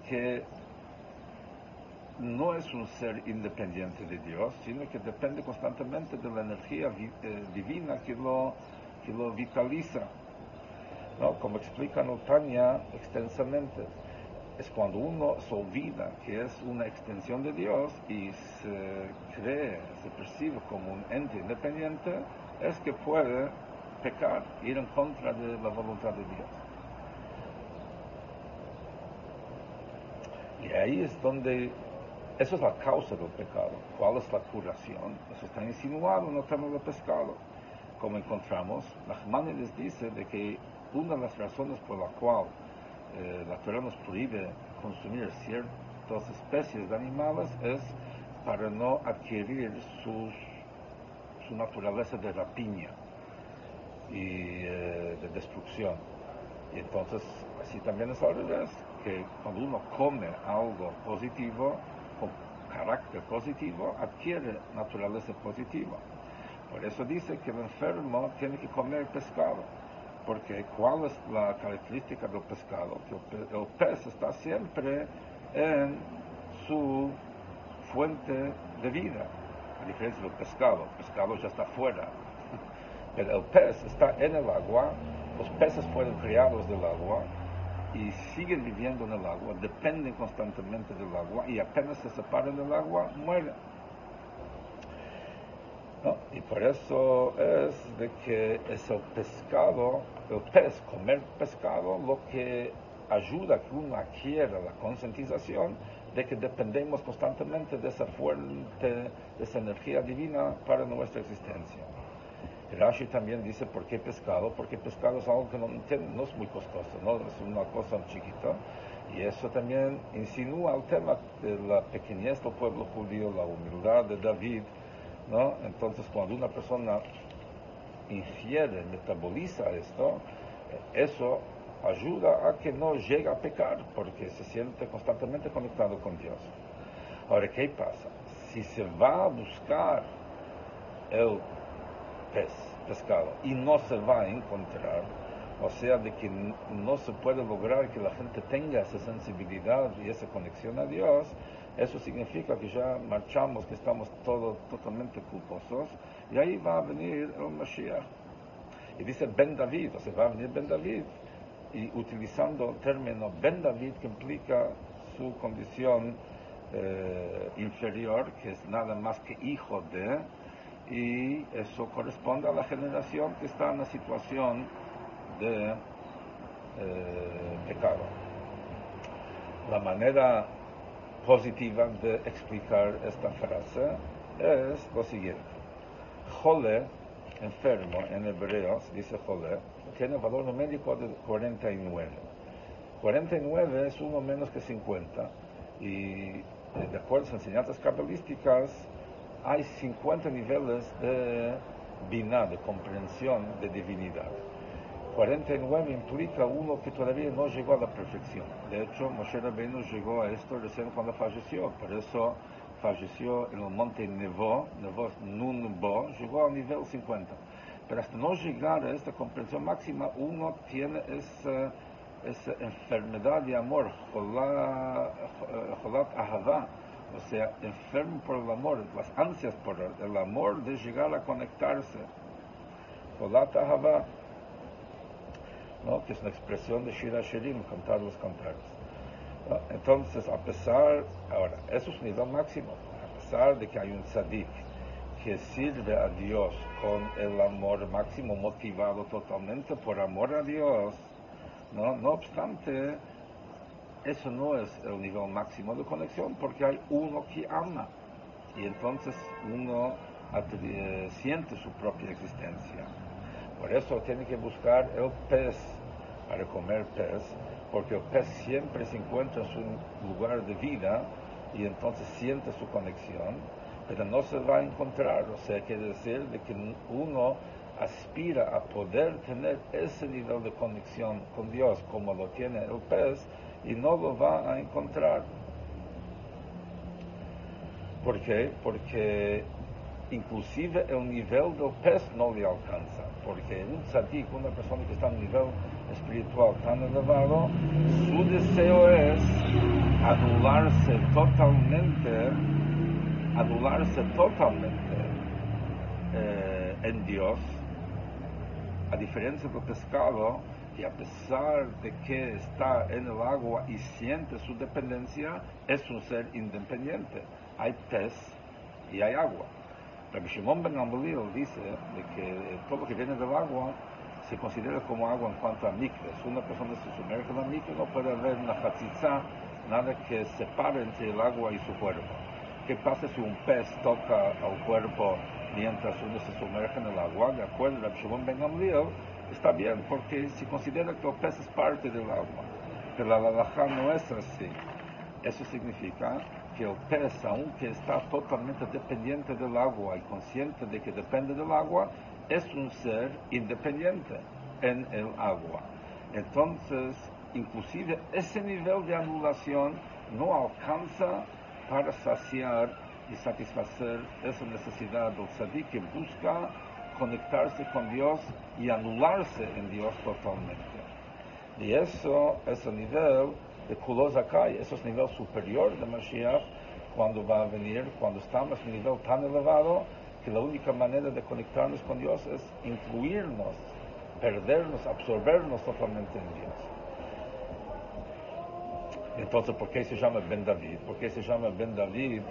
que 0.10 0.44
no 2.20 2.56
es 2.56 2.74
un 2.74 2.88
ser 2.88 3.22
independiente 3.28 4.06
de 4.06 4.18
Dios, 4.20 4.54
sino 4.64 4.88
que 4.90 5.00
depende 5.00 5.44
constantemente 5.44 6.18
de 6.18 6.30
la 6.30 6.42
energía 6.42 6.88
eh, 7.22 7.44
divina 7.54 8.00
que 8.02 8.16
lo, 8.16 8.56
que 9.06 9.12
lo 9.12 9.32
vitaliza 9.34 10.08
como 11.40 11.58
explica 11.58 12.04
Notania 12.04 12.82
extensamente, 12.94 13.86
es 14.58 14.70
cuando 14.70 15.00
uno 15.00 15.40
se 15.42 15.56
olvida 15.56 16.12
que 16.26 16.44
es 16.44 16.62
una 16.62 16.86
extensión 16.86 17.44
de 17.44 17.54
Dios 17.54 17.92
y 18.08 18.32
se 18.32 19.10
cree, 19.36 19.80
se 20.02 20.10
percibe 20.12 20.60
como 20.70 20.94
un 20.94 21.04
ente 21.10 21.38
independiente, 21.38 22.12
es 22.62 22.78
que 22.82 22.94
puede 22.94 23.50
pecar, 24.04 24.44
ir 24.64 24.78
en 24.78 24.86
contra 24.88 25.34
de 25.34 25.58
la 25.62 25.70
voluntad 25.70 26.12
de 26.12 26.24
Dios. 26.24 26.50
Y 30.64 30.74
ahí 30.74 31.02
es 31.02 31.22
donde, 31.22 31.72
eso 32.40 32.56
es 32.56 32.62
la 32.62 32.74
causa 32.76 33.16
del 33.16 33.28
pecado. 33.28 33.72
¿Cuál 33.98 34.18
es 34.18 34.32
la 34.32 34.40
curación? 34.40 35.18
Eso 35.36 35.46
está 35.46 35.64
insinuado 35.64 36.30
en 36.30 36.38
el 36.38 36.44
tema 36.44 36.68
del 36.68 36.80
pescado. 36.80 37.36
Como 38.00 38.18
encontramos, 38.18 38.86
les 39.58 39.76
dice 39.78 40.10
de 40.12 40.26
que 40.26 40.58
una 40.94 41.16
de 41.16 41.22
las 41.22 41.38
razones 41.38 41.80
por 41.82 41.98
la 41.98 42.08
cual 42.20 42.46
eh, 43.16 43.46
la 43.48 43.58
Torah 43.60 43.82
nos 43.82 43.96
prohíbe 43.98 44.50
consumir 44.82 45.30
ciertas 45.46 46.30
especies 46.30 46.90
de 46.90 46.96
animales 46.96 47.50
es 47.62 47.82
para 48.46 48.70
no 48.70 49.00
adquirir 49.06 49.72
su 50.04 51.56
naturaleza 51.56 52.18
de 52.18 52.32
rapiña 52.32 52.90
y 54.10 54.66
eh, 54.66 55.18
de 55.22 55.30
destrucción. 55.30 55.96
Y 56.74 56.80
entonces, 56.80 57.24
así 57.62 57.80
también 57.82 58.10
es 58.12 58.22
al 58.22 58.36
revés, 58.36 58.70
que 59.04 59.24
cuando 59.44 59.62
uno 59.62 59.82
come 59.96 60.28
algo 60.46 60.92
positivo, 61.06 61.76
con 62.20 62.30
carácter 62.72 63.22
positivo, 63.24 63.96
adquiere 64.00 64.60
naturaleza 64.76 65.34
positiva. 65.44 65.98
Por 66.72 66.84
eso 66.84 67.06
dice 67.06 67.38
que 67.40 67.52
el 67.52 67.60
enfermo 67.60 68.32
tiene 68.40 68.58
que 68.58 68.68
comer 68.70 69.06
pescado 69.08 69.64
porque 70.26 70.66
¿cuál 70.78 71.06
es 71.06 71.20
la 71.32 71.56
característica 71.58 72.28
del 72.28 72.42
pescado? 72.42 73.00
Que 73.10 73.58
el, 73.58 73.68
pez 73.78 74.06
está 74.08 74.32
siempre 74.34 75.08
en 75.54 75.98
su 76.68 77.12
fuente 77.92 78.54
de 78.82 78.90
vida, 78.90 79.26
a 79.82 79.86
diferencia 79.86 80.22
del 80.24 80.32
pescado. 80.34 80.84
El 80.84 81.06
pescado 81.06 81.36
ya 81.38 81.48
está 81.48 81.66
fuera. 81.66 82.08
Pero 83.16 83.38
el 83.38 83.44
pez 83.46 83.84
está 83.86 84.16
en 84.18 84.36
el 84.36 84.50
agua, 84.50 84.92
los 85.38 85.50
peces 85.52 85.86
fueron 85.94 86.14
criados 86.20 86.68
del 86.68 86.84
agua 86.84 87.24
y 87.94 88.12
siguen 88.34 88.64
viviendo 88.64 89.06
en 89.06 89.14
el 89.14 89.26
agua, 89.26 89.54
dependen 89.62 90.14
constantemente 90.14 90.94
del 90.96 91.16
agua 91.16 91.48
y 91.48 91.60
apenas 91.60 91.98
se 92.00 92.10
separan 92.10 92.56
del 92.56 92.74
agua, 92.74 93.12
mueren. 93.16 93.54
Y 96.34 96.42
por 96.42 96.62
eso 96.62 97.34
es 97.40 97.98
de 97.98 98.10
que 98.26 98.60
es 98.70 98.90
el 98.90 99.00
pescado, 99.16 100.02
el 100.30 100.42
pez, 100.52 100.82
comer 100.92 101.22
pescado, 101.40 101.98
lo 102.06 102.20
que 102.30 102.72
ayuda 103.10 103.56
a 103.56 103.60
que 103.60 103.76
uno 103.76 103.96
adquiera 103.96 104.60
la 104.60 104.72
concientización 104.82 105.76
de 106.14 106.26
que 106.26 106.36
dependemos 106.36 107.02
constantemente 107.02 107.78
de 107.78 107.88
esa 107.88 108.06
fuente, 108.06 109.10
de 109.38 109.44
esa 109.44 109.60
energía 109.60 110.02
divina 110.02 110.56
para 110.66 110.86
nuestra 110.86 111.22
existencia. 111.22 111.84
Rashi 112.78 113.06
también 113.06 113.44
dice, 113.44 113.66
¿por 113.66 113.86
qué 113.86 114.00
pescado? 114.00 114.52
Porque 114.58 114.78
pescado 114.78 115.20
es 115.20 115.28
algo 115.28 115.50
que 115.50 115.58
no, 115.58 115.68
no 115.68 116.24
es 116.24 116.36
muy 116.36 116.48
costoso, 116.48 116.98
¿no? 117.04 117.18
es 117.18 117.40
una 117.46 117.64
cosa 117.66 117.98
chiquita. 118.08 118.56
Y 119.16 119.22
eso 119.22 119.48
también 119.50 120.00
insinúa 120.16 120.76
el 120.76 120.84
tema 120.84 121.18
de 121.42 121.58
la 121.68 121.82
pequeñez 121.82 122.42
del 122.44 122.54
pueblo 122.54 122.86
judío, 122.96 123.32
la 123.36 123.46
humildad 123.46 124.06
de 124.06 124.18
David, 124.18 124.64
¿no? 125.34 125.56
Entonces, 125.66 126.06
cuando 126.14 126.36
una 126.36 126.48
persona 126.48 127.00
infiere, 128.10 128.84
metaboliza 128.86 129.68
esto, 129.72 130.22
eso 130.94 131.40
ayuda 131.84 132.48
a 132.48 132.58
que 132.60 132.72
no 132.72 132.94
llegue 132.94 133.28
a 133.28 133.36
pecar, 133.36 133.80
porque 133.96 134.30
se 134.30 134.44
siente 134.44 134.86
constantemente 134.88 135.50
conectado 135.50 136.00
con 136.00 136.18
Dios. 136.20 136.38
Ahora, 137.30 137.50
¿qué 137.50 137.68
pasa? 137.70 138.10
Si 138.52 138.62
se 138.64 138.84
va 139.02 139.26
a 139.26 139.28
buscar 139.28 140.04
el 141.10 141.40
pez 142.32 142.54
pescado 142.88 143.34
y 143.44 143.54
no 143.54 143.80
se 143.80 143.98
va 143.98 144.22
a 144.22 144.30
encontrar, 144.30 145.04
o 145.62 145.70
sea, 145.70 145.98
de 145.98 146.14
que 146.16 146.30
no 146.30 146.98
se 146.98 147.12
puede 147.12 147.44
lograr 147.44 147.90
que 147.90 148.00
la 148.00 148.12
gente 148.12 148.42
tenga 148.42 148.82
esa 148.82 149.00
sensibilidad 149.00 149.92
y 150.06 150.10
esa 150.10 150.28
conexión 150.28 150.78
a 150.78 150.86
Dios, 150.86 151.28
eso 151.78 152.00
significa 152.00 152.56
que 152.58 152.70
ya 152.70 152.98
marchamos, 153.10 153.66
que 153.66 153.74
estamos 153.74 154.10
todos 154.24 154.58
totalmente 154.70 155.22
culposos, 155.22 155.90
y 156.32 156.38
ahí 156.38 156.58
va 156.58 156.78
a 156.78 156.82
venir 156.82 157.34
el 157.38 157.50
Mashiach. 157.50 158.04
Y 159.00 159.04
dice 159.04 159.28
Ben 159.28 159.56
David, 159.56 159.96
o 159.96 160.00
sea, 160.00 160.14
va 160.14 160.26
a 160.26 160.30
venir 160.30 160.50
Ben 160.50 160.68
David, 160.68 161.04
y 161.74 161.90
utilizando 161.96 162.70
el 162.70 162.76
término 162.78 163.32
Ben 163.42 163.62
David, 163.62 163.94
que 163.94 164.08
implica 164.08 164.70
su 165.18 165.36
condición 165.38 166.16
eh, 166.74 167.50
inferior, 167.58 168.32
que 168.42 168.52
es 168.52 168.66
nada 168.68 168.94
más 168.94 169.20
que 169.22 169.38
hijo 169.42 169.82
de, 169.92 170.20
y 170.90 171.46
eso 171.54 171.88
corresponde 171.90 172.48
a 172.48 172.52
la 172.52 172.64
generación 172.66 173.34
que 173.40 173.48
está 173.48 173.72
en 173.72 173.80
la 173.80 173.86
situación 173.86 174.68
de 175.40 175.70
eh, 176.80 177.58
pecado. 177.68 178.04
La 179.72 179.80
manera 179.80 180.46
positiva 181.26 181.88
de 182.02 182.16
explicar 182.26 183.00
esta 183.06 183.30
frase 183.32 183.98
es 184.40 184.88
lo 184.94 185.04
siguiente. 185.04 185.42
Jole, 186.42 186.84
enfermo 187.42 188.00
en 188.10 188.26
hebreo, 188.26 188.80
se 188.82 188.94
dice 188.94 189.18
jole, 189.26 189.58
tiene 189.98 190.18
valor 190.18 190.46
numérico 190.46 190.96
de 190.96 191.08
49. 191.28 192.10
49 193.02 193.88
es 193.88 194.02
uno 194.02 194.22
menos 194.22 194.50
que 194.52 194.62
50 194.62 195.30
y 195.80 196.30
eh, 196.30 196.44
de 196.92 196.98
acuerdo 196.98 197.28
a 197.28 197.34
las 197.34 197.42
enseñanzas 197.42 197.78
cabalísticas 197.80 198.72
hay 199.44 199.64
50 199.64 200.30
niveles 200.30 200.86
de 201.02 201.54
biná, 202.10 202.46
de 202.46 202.58
comprensión 202.58 203.60
de 203.62 203.70
divinidad. 203.70 204.32
49 205.16 205.92
implica 205.92 206.46
uno 206.46 206.82
que 206.82 206.92
todavía 206.92 207.30
no 207.30 207.48
llegó 207.48 207.74
a 207.74 207.78
la 207.78 207.88
perfección. 207.88 208.46
De 208.72 208.84
hecho, 208.84 209.10
Moshe 209.12 209.40
Rabbeinu 209.40 209.82
llegó 209.84 210.24
a 210.24 210.32
esto 210.32 210.60
recién 210.60 210.90
cuando 210.90 211.14
falleció, 211.14 211.70
por 211.80 211.94
eso 211.94 212.36
falleció 212.82 213.52
en 213.52 213.60
el 213.60 213.70
monte 213.70 214.08
Nevo, 214.08 214.68
Nevo 214.82 215.10
Nunbo, 215.22 216.10
llegó 216.20 216.48
al 216.48 216.56
nivel 216.56 216.84
50. 216.86 217.32
Pero 217.88 218.02
hasta 218.02 218.18
no 218.18 218.34
llegar 218.34 218.84
a 218.84 218.92
esta 218.92 219.12
comprensión 219.12 219.64
máxima, 219.64 220.10
uno 220.18 220.56
tiene 220.72 221.04
esa, 221.08 221.72
esa 222.26 222.54
enfermedad 222.60 223.44
de 223.44 223.56
amor, 223.56 223.92
Jolat 224.14 226.18
Ahava, 226.18 226.68
o 227.16 227.20
sea, 227.30 227.52
enfermo 227.62 228.20
por 228.26 228.38
el 228.38 228.50
amor, 228.50 228.84
las 228.96 229.12
ansias 229.16 229.54
por 229.58 229.78
el 229.80 230.18
amor 230.18 230.64
de 230.64 230.76
llegar 230.78 231.14
a 231.14 231.22
conectarse. 231.22 232.00
Jolat 233.20 233.56
Ahava 233.56 234.06
que 236.06 236.14
es 236.14 236.22
una 236.22 236.30
expresión 236.30 236.86
de 236.86 236.92
Shira 236.94 237.22
Shirim, 237.22 237.62
cantar 237.64 238.02
los 238.02 238.16
cantares. 238.18 238.64
Entonces, 239.70 240.28
a 240.30 240.38
pesar, 240.38 241.04
ahora, 241.30 241.58
eso 241.70 241.92
es 241.92 242.00
un 242.00 242.06
nivel 242.06 242.28
máximo, 242.28 242.74
a 243.04 243.20
pesar 243.20 243.60
de 243.60 243.68
que 243.68 243.80
hay 243.80 243.92
un 243.92 244.02
tzadik 244.04 244.48
que 245.24 245.38
sirve 245.38 245.96
a 245.96 246.08
Dios 246.10 246.54
con 246.82 247.04
el 247.18 247.40
amor 247.42 247.86
máximo, 247.90 248.36
motivado 248.36 249.04
totalmente 249.06 249.76
por 249.76 250.00
amor 250.00 250.34
a 250.34 250.44
Dios, 250.44 250.96
no, 251.74 251.96
no 251.98 252.12
obstante, 252.12 252.98
eso 254.06 254.32
no 254.32 254.58
es 254.58 254.70
el 254.86 255.02
nivel 255.02 255.28
máximo 255.30 255.76
de 255.76 255.84
conexión, 255.84 256.36
porque 256.36 256.64
hay 256.64 256.80
uno 256.90 257.26
que 257.34 257.46
ama, 257.50 257.90
y 258.56 258.66
entonces 258.66 259.16
uno 259.54 259.96
eh, 260.34 261.10
siente 261.22 261.58
su 261.58 261.70
propia 261.72 262.12
existencia. 262.12 262.86
Por 263.64 263.74
eso 263.74 264.02
tiene 264.02 264.26
que 264.26 264.36
buscar 264.36 264.92
el 264.94 265.10
pez 265.30 265.56
para 266.28 266.44
comer 266.48 266.86
pez, 266.98 267.24
porque 267.72 267.96
el 267.96 268.02
pez 268.12 268.28
siempre 268.44 268.86
se 268.86 268.98
encuentra 268.98 269.42
en 269.42 269.48
su 269.54 269.62
lugar 270.06 270.44
de 270.44 270.54
vida 270.56 271.06
y 271.54 271.64
entonces 271.66 272.06
siente 272.20 272.52
su 272.60 272.68
conexión, 272.68 273.38
pero 273.88 274.04
no 274.04 274.22
se 274.24 274.38
va 274.40 274.58
a 274.58 274.64
encontrar. 274.64 275.30
O 275.30 275.38
sea, 275.38 275.62
quiere 275.62 275.82
decir 275.94 276.28
de 276.28 276.42
que 276.42 276.54
uno 276.90 277.38
aspira 277.80 278.54
a 278.54 278.66
poder 278.66 279.20
tener 279.20 279.58
ese 279.72 280.10
nivel 280.10 280.44
de 280.44 280.52
conexión 280.52 281.22
con 281.34 281.50
Dios 281.50 281.82
como 281.90 282.14
lo 282.14 282.28
tiene 282.32 282.66
el 282.66 282.82
pez 282.90 283.26
y 283.64 283.76
no 283.76 283.96
lo 283.96 284.18
va 284.18 284.56
a 284.56 284.60
encontrar. 284.60 285.24
¿Por 288.04 288.20
qué? 288.24 288.52
Porque 288.62 289.46
inclusive 290.14 290.86
el 290.90 291.10
nivel 291.10 291.58
del 291.58 291.72
pez 291.84 292.04
no 292.16 292.34
le 292.34 292.46
alcanza, 292.46 293.04
porque 293.26 293.66
un 293.66 293.82
tzadik, 293.84 294.32
una 294.34 294.50
persona 294.50 294.84
que 294.86 294.94
está 294.94 295.08
en 295.08 295.16
un 295.16 295.22
nivel 295.22 295.48
espiritual 295.92 296.56
tan 296.64 296.84
elevado, 296.84 297.50
su 298.06 298.24
deseo 298.30 298.90
es 298.90 299.20
anularse 300.04 301.00
totalmente, 301.14 302.30
anularse 303.36 304.04
totalmente 304.16 304.98
eh, 306.14 306.76
en 306.84 307.06
Dios, 307.06 307.40
a 308.92 308.98
diferencia 308.98 309.50
del 309.50 309.62
pescado, 309.64 310.42
que 310.76 310.86
a 310.86 310.92
pesar 310.92 311.68
de 311.82 311.92
que 312.06 312.34
está 312.36 312.86
en 312.90 313.06
el 313.06 313.22
agua 313.22 313.66
y 313.68 313.78
siente 313.78 314.40
su 314.40 314.56
dependencia, 314.58 315.42
es 315.68 315.88
un 315.90 316.02
ser 316.02 316.28
independiente. 316.34 317.24
Hay 317.58 317.74
pez 317.90 318.14
y 318.92 319.02
hay 319.02 319.14
agua. 319.14 319.46
Rabbi 320.14 320.30
Shimon 320.30 320.62
Ben 320.62 320.76
Gamaliel 320.76 321.34
dice 321.34 321.60
de 321.60 322.04
que 322.14 322.60
todo 322.70 322.82
lo 322.82 322.86
que 322.86 322.94
viene 322.94 323.16
del 323.16 323.34
agua 323.34 323.74
se 324.30 324.38
considera 324.38 324.80
como 324.82 325.10
agua 325.10 325.30
en 325.30 325.36
cuanto 325.38 325.68
a 325.68 325.72
mikve. 325.72 326.14
Si 326.22 326.30
una 326.30 326.42
persona 326.42 326.76
se 326.76 326.96
sumerge 326.96 327.28
en 327.32 327.36
la 327.36 327.42
mikve, 327.48 327.74
no 327.74 327.86
puede 327.86 328.12
haber 328.12 328.38
una 328.38 328.54
hatzitza, 328.54 329.24
nada 329.72 329.96
que 330.08 330.24
separe 330.38 330.84
entre 330.84 331.10
el 331.10 331.20
agua 331.20 331.52
y 331.52 331.58
su 331.66 331.74
cuerpo. 331.80 332.14
¿Qué 332.68 332.76
pasa 332.76 333.08
si 333.08 333.22
un 333.22 333.36
pez 333.48 333.68
toca 333.82 334.28
al 334.28 334.64
cuerpo 334.68 335.18
mientras 335.56 336.00
uno 336.04 336.20
se 336.20 336.38
sumerge 336.38 336.80
en 336.80 336.86
el 336.86 337.00
agua? 337.00 337.32
De 337.32 337.42
acuerdo 337.42 337.88
a 337.88 337.90
Shimon 337.96 338.24
Ben 338.24 338.40
Gamaliel, 338.40 338.90
está 339.32 339.52
bien, 339.52 339.84
porque 339.90 340.30
se 340.30 340.46
considera 340.46 340.94
que 340.94 341.10
el 341.10 341.16
pez 341.16 341.40
es 341.40 341.48
parte 341.50 341.90
del 341.90 342.08
agua. 342.12 342.46
Pero 342.96 343.10
la 343.10 343.16
halajá 343.16 343.66
no 343.66 343.92
es 343.92 344.12
así. 344.12 344.48
Eso 345.24 345.44
significa 345.46 346.20
que 346.58 346.64
el 346.64 346.76
pez, 346.90 347.14
aunque 347.26 347.70
está 347.70 348.02
totalmente 348.10 348.66
dependiente 348.68 349.36
del 349.36 349.58
agua 349.58 349.98
y 349.98 350.02
consciente 350.02 350.66
de 350.66 350.82
que 350.82 350.92
depende 350.92 351.34
del 351.34 351.52
agua, 351.52 351.90
es 352.30 352.46
un 352.54 352.72
ser 352.72 353.12
independiente 353.32 354.20
en 354.62 354.88
el 354.92 355.08
agua. 355.18 355.62
Entonces, 356.14 356.96
inclusive 357.34 358.00
ese 358.12 358.42
nivel 358.42 358.86
de 358.86 358.96
anulación 358.96 359.74
no 360.18 360.48
alcanza 360.48 361.26
para 361.70 361.92
saciar 361.92 362.70
y 363.12 363.16
satisfacer 363.16 364.00
esa 364.24 364.46
necesidad 364.46 365.12
del 365.12 365.28
sadí 365.30 365.64
que 365.66 365.80
busca 365.80 366.50
conectarse 366.98 367.66
con 367.74 367.90
Dios 367.94 368.20
y 368.60 368.70
anularse 368.70 369.44
en 369.58 369.70
Dios 369.72 369.94
totalmente. 370.04 370.62
Y 371.60 371.74
eso 371.74 372.38
es 372.46 372.66
el 372.66 372.78
nivel 372.78 373.34
de 373.68 373.76
Kulozakai, 373.76 374.58
eso 374.58 374.76
es 374.76 374.86
el 374.86 374.92
nivel 374.92 375.10
superior 375.16 375.78
de 375.78 375.86
Mashiach, 375.86 376.42
cuando 376.96 377.26
va 377.26 377.44
a 377.44 377.46
venir, 377.48 377.86
cuando 378.00 378.20
estamos 378.20 378.60
en 378.62 378.68
un 378.68 378.74
nivel 378.74 379.00
tan 379.00 379.24
elevado, 379.24 379.84
que 380.24 380.32
la 380.32 380.40
única 380.40 380.72
manera 380.72 381.10
de 381.10 381.22
conectarnos 381.22 381.82
con 381.82 382.00
Dios 382.00 382.26
es 382.28 382.42
incluirnos, 382.64 383.56
perdernos, 384.22 384.86
absorbernos 384.86 385.62
totalmente 385.64 386.18
en 386.18 386.34
Dios. 386.36 386.54
Entonces, 389.18 389.56
¿por 389.56 389.70
qué 389.70 389.84
se 389.84 389.96
llama 389.96 390.22
Ben 390.28 390.44
David? 390.44 390.78
¿Por 390.88 390.96
qué 390.98 391.10
se 391.10 391.22
llama 391.22 391.50
Ben 391.50 391.76
David, 391.76 392.22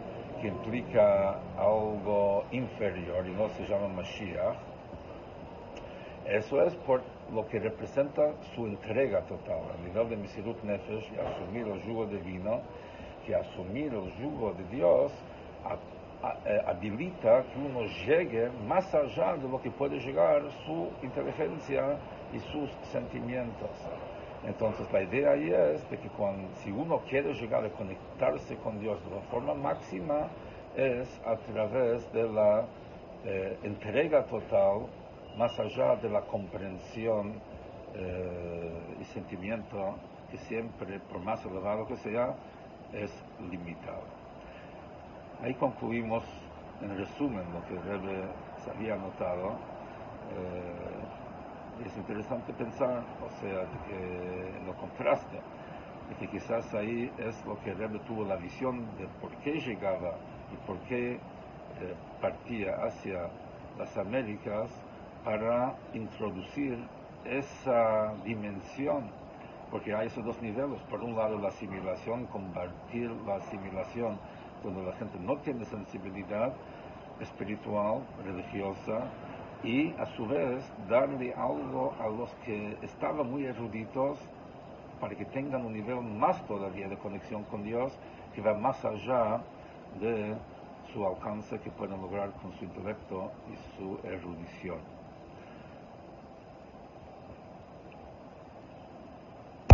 que 0.40 0.48
implica 0.48 1.38
algo 1.56 2.44
inferior 2.50 3.26
y 3.26 3.30
no 3.30 3.48
se 3.50 3.64
llama 3.66 3.88
Mashiach? 3.88 4.56
Eso 6.26 6.62
es 6.62 6.74
por 6.76 7.02
lo 7.32 7.46
que 7.48 7.58
representa 7.58 8.34
su 8.54 8.66
entrega 8.66 9.22
total, 9.22 9.62
a 9.74 9.86
nivel 9.86 10.08
de 10.10 10.16
Misirut 10.16 10.62
Nefesh 10.62 11.12
y 11.12 11.18
asumir 11.18 11.66
el 11.66 11.82
yugo 11.82 12.06
divino, 12.06 12.60
que 13.26 13.34
asumir 13.34 13.92
el 13.94 14.12
yugo 14.20 14.52
de 14.52 14.64
Dios 14.76 15.12
eh, 16.44 16.62
habilita 16.66 17.42
que 17.52 17.58
uno 17.58 17.84
llegue 18.06 18.48
más 18.68 18.94
allá 18.94 19.36
de 19.36 19.48
lo 19.48 19.60
que 19.60 19.70
puede 19.70 19.98
llegar 19.98 20.42
su 20.64 20.88
inteligencia 21.02 21.98
y 22.32 22.38
sus 22.38 22.70
sentimientos. 22.92 23.70
Entonces 24.44 24.86
la 24.92 25.02
idea 25.02 25.32
ahí 25.32 25.50
es 25.50 25.88
de 25.90 25.98
que 25.98 26.08
cuando, 26.10 26.48
si 26.62 26.70
uno 26.70 27.00
quiere 27.08 27.32
llegar 27.34 27.64
a 27.64 27.70
conectarse 27.70 28.56
con 28.56 28.78
Dios 28.78 29.02
de 29.04 29.16
la 29.16 29.22
forma 29.22 29.54
máxima, 29.54 30.28
es 30.76 31.20
a 31.24 31.36
través 31.36 32.12
de 32.12 32.28
la 32.28 32.66
eh, 33.24 33.56
entrega 33.62 34.24
total, 34.26 34.86
más 35.36 35.58
allá 35.58 35.96
de 35.96 36.08
la 36.08 36.22
comprensión 36.22 37.40
eh, 37.94 38.96
y 39.00 39.04
sentimiento 39.04 39.98
que 40.30 40.38
siempre, 40.38 40.98
por 41.00 41.20
más 41.20 41.44
elevado 41.44 41.86
que 41.86 41.96
sea, 41.96 42.34
es 42.92 43.10
limitado. 43.50 44.04
Ahí 45.42 45.54
concluimos, 45.54 46.24
en 46.80 46.96
resumen, 46.96 47.44
lo 47.52 47.62
que 47.64 47.78
Rebe 47.80 48.28
se 48.58 48.70
había 48.70 48.96
notado. 48.96 49.58
Eh, 50.34 51.84
es 51.84 51.96
interesante 51.96 52.52
pensar, 52.52 53.02
o 53.20 53.30
sea, 53.40 53.64
lo 54.64 54.74
contraste, 54.76 55.40
y 56.10 56.14
que 56.14 56.28
quizás 56.28 56.72
ahí 56.74 57.10
es 57.18 57.44
lo 57.44 57.58
que 57.60 57.74
Rebbe 57.74 57.98
tuvo 58.00 58.24
la 58.24 58.36
visión 58.36 58.86
de 58.96 59.08
por 59.20 59.34
qué 59.38 59.52
llegaba 59.52 60.16
y 60.52 60.56
por 60.66 60.78
qué 60.80 61.14
eh, 61.14 61.18
partía 62.20 62.72
hacia 62.86 63.30
las 63.78 63.96
Américas 63.96 64.70
para 65.24 65.76
introducir 65.94 66.78
esa 67.24 68.14
dimensión, 68.24 69.10
porque 69.70 69.94
hay 69.94 70.08
esos 70.08 70.24
dos 70.24 70.40
niveles, 70.42 70.80
por 70.90 71.00
un 71.02 71.16
lado 71.16 71.38
la 71.38 71.48
asimilación, 71.48 72.26
combatir 72.26 73.10
la 73.26 73.36
asimilación 73.36 74.18
cuando 74.62 74.82
la 74.82 74.92
gente 74.94 75.18
no 75.18 75.36
tiene 75.38 75.64
sensibilidad 75.64 76.52
espiritual, 77.20 78.02
religiosa, 78.24 79.04
y 79.62 79.92
a 79.92 80.06
su 80.16 80.26
vez 80.26 80.64
darle 80.88 81.32
algo 81.34 81.94
a 82.00 82.08
los 82.08 82.30
que 82.44 82.76
estaban 82.82 83.30
muy 83.30 83.46
eruditos 83.46 84.18
para 85.00 85.14
que 85.14 85.24
tengan 85.26 85.64
un 85.64 85.72
nivel 85.72 86.00
más 86.00 86.44
todavía 86.46 86.88
de 86.88 86.96
conexión 86.98 87.44
con 87.44 87.62
Dios 87.62 87.96
que 88.34 88.40
va 88.40 88.54
más 88.54 88.84
allá 88.84 89.40
de 90.00 90.34
su 90.92 91.06
alcance 91.06 91.58
que 91.60 91.70
pueden 91.70 92.00
lograr 92.00 92.30
con 92.40 92.52
su 92.54 92.64
intelecto 92.64 93.30
y 93.50 93.76
su 93.76 93.98
erudición. 94.06 95.01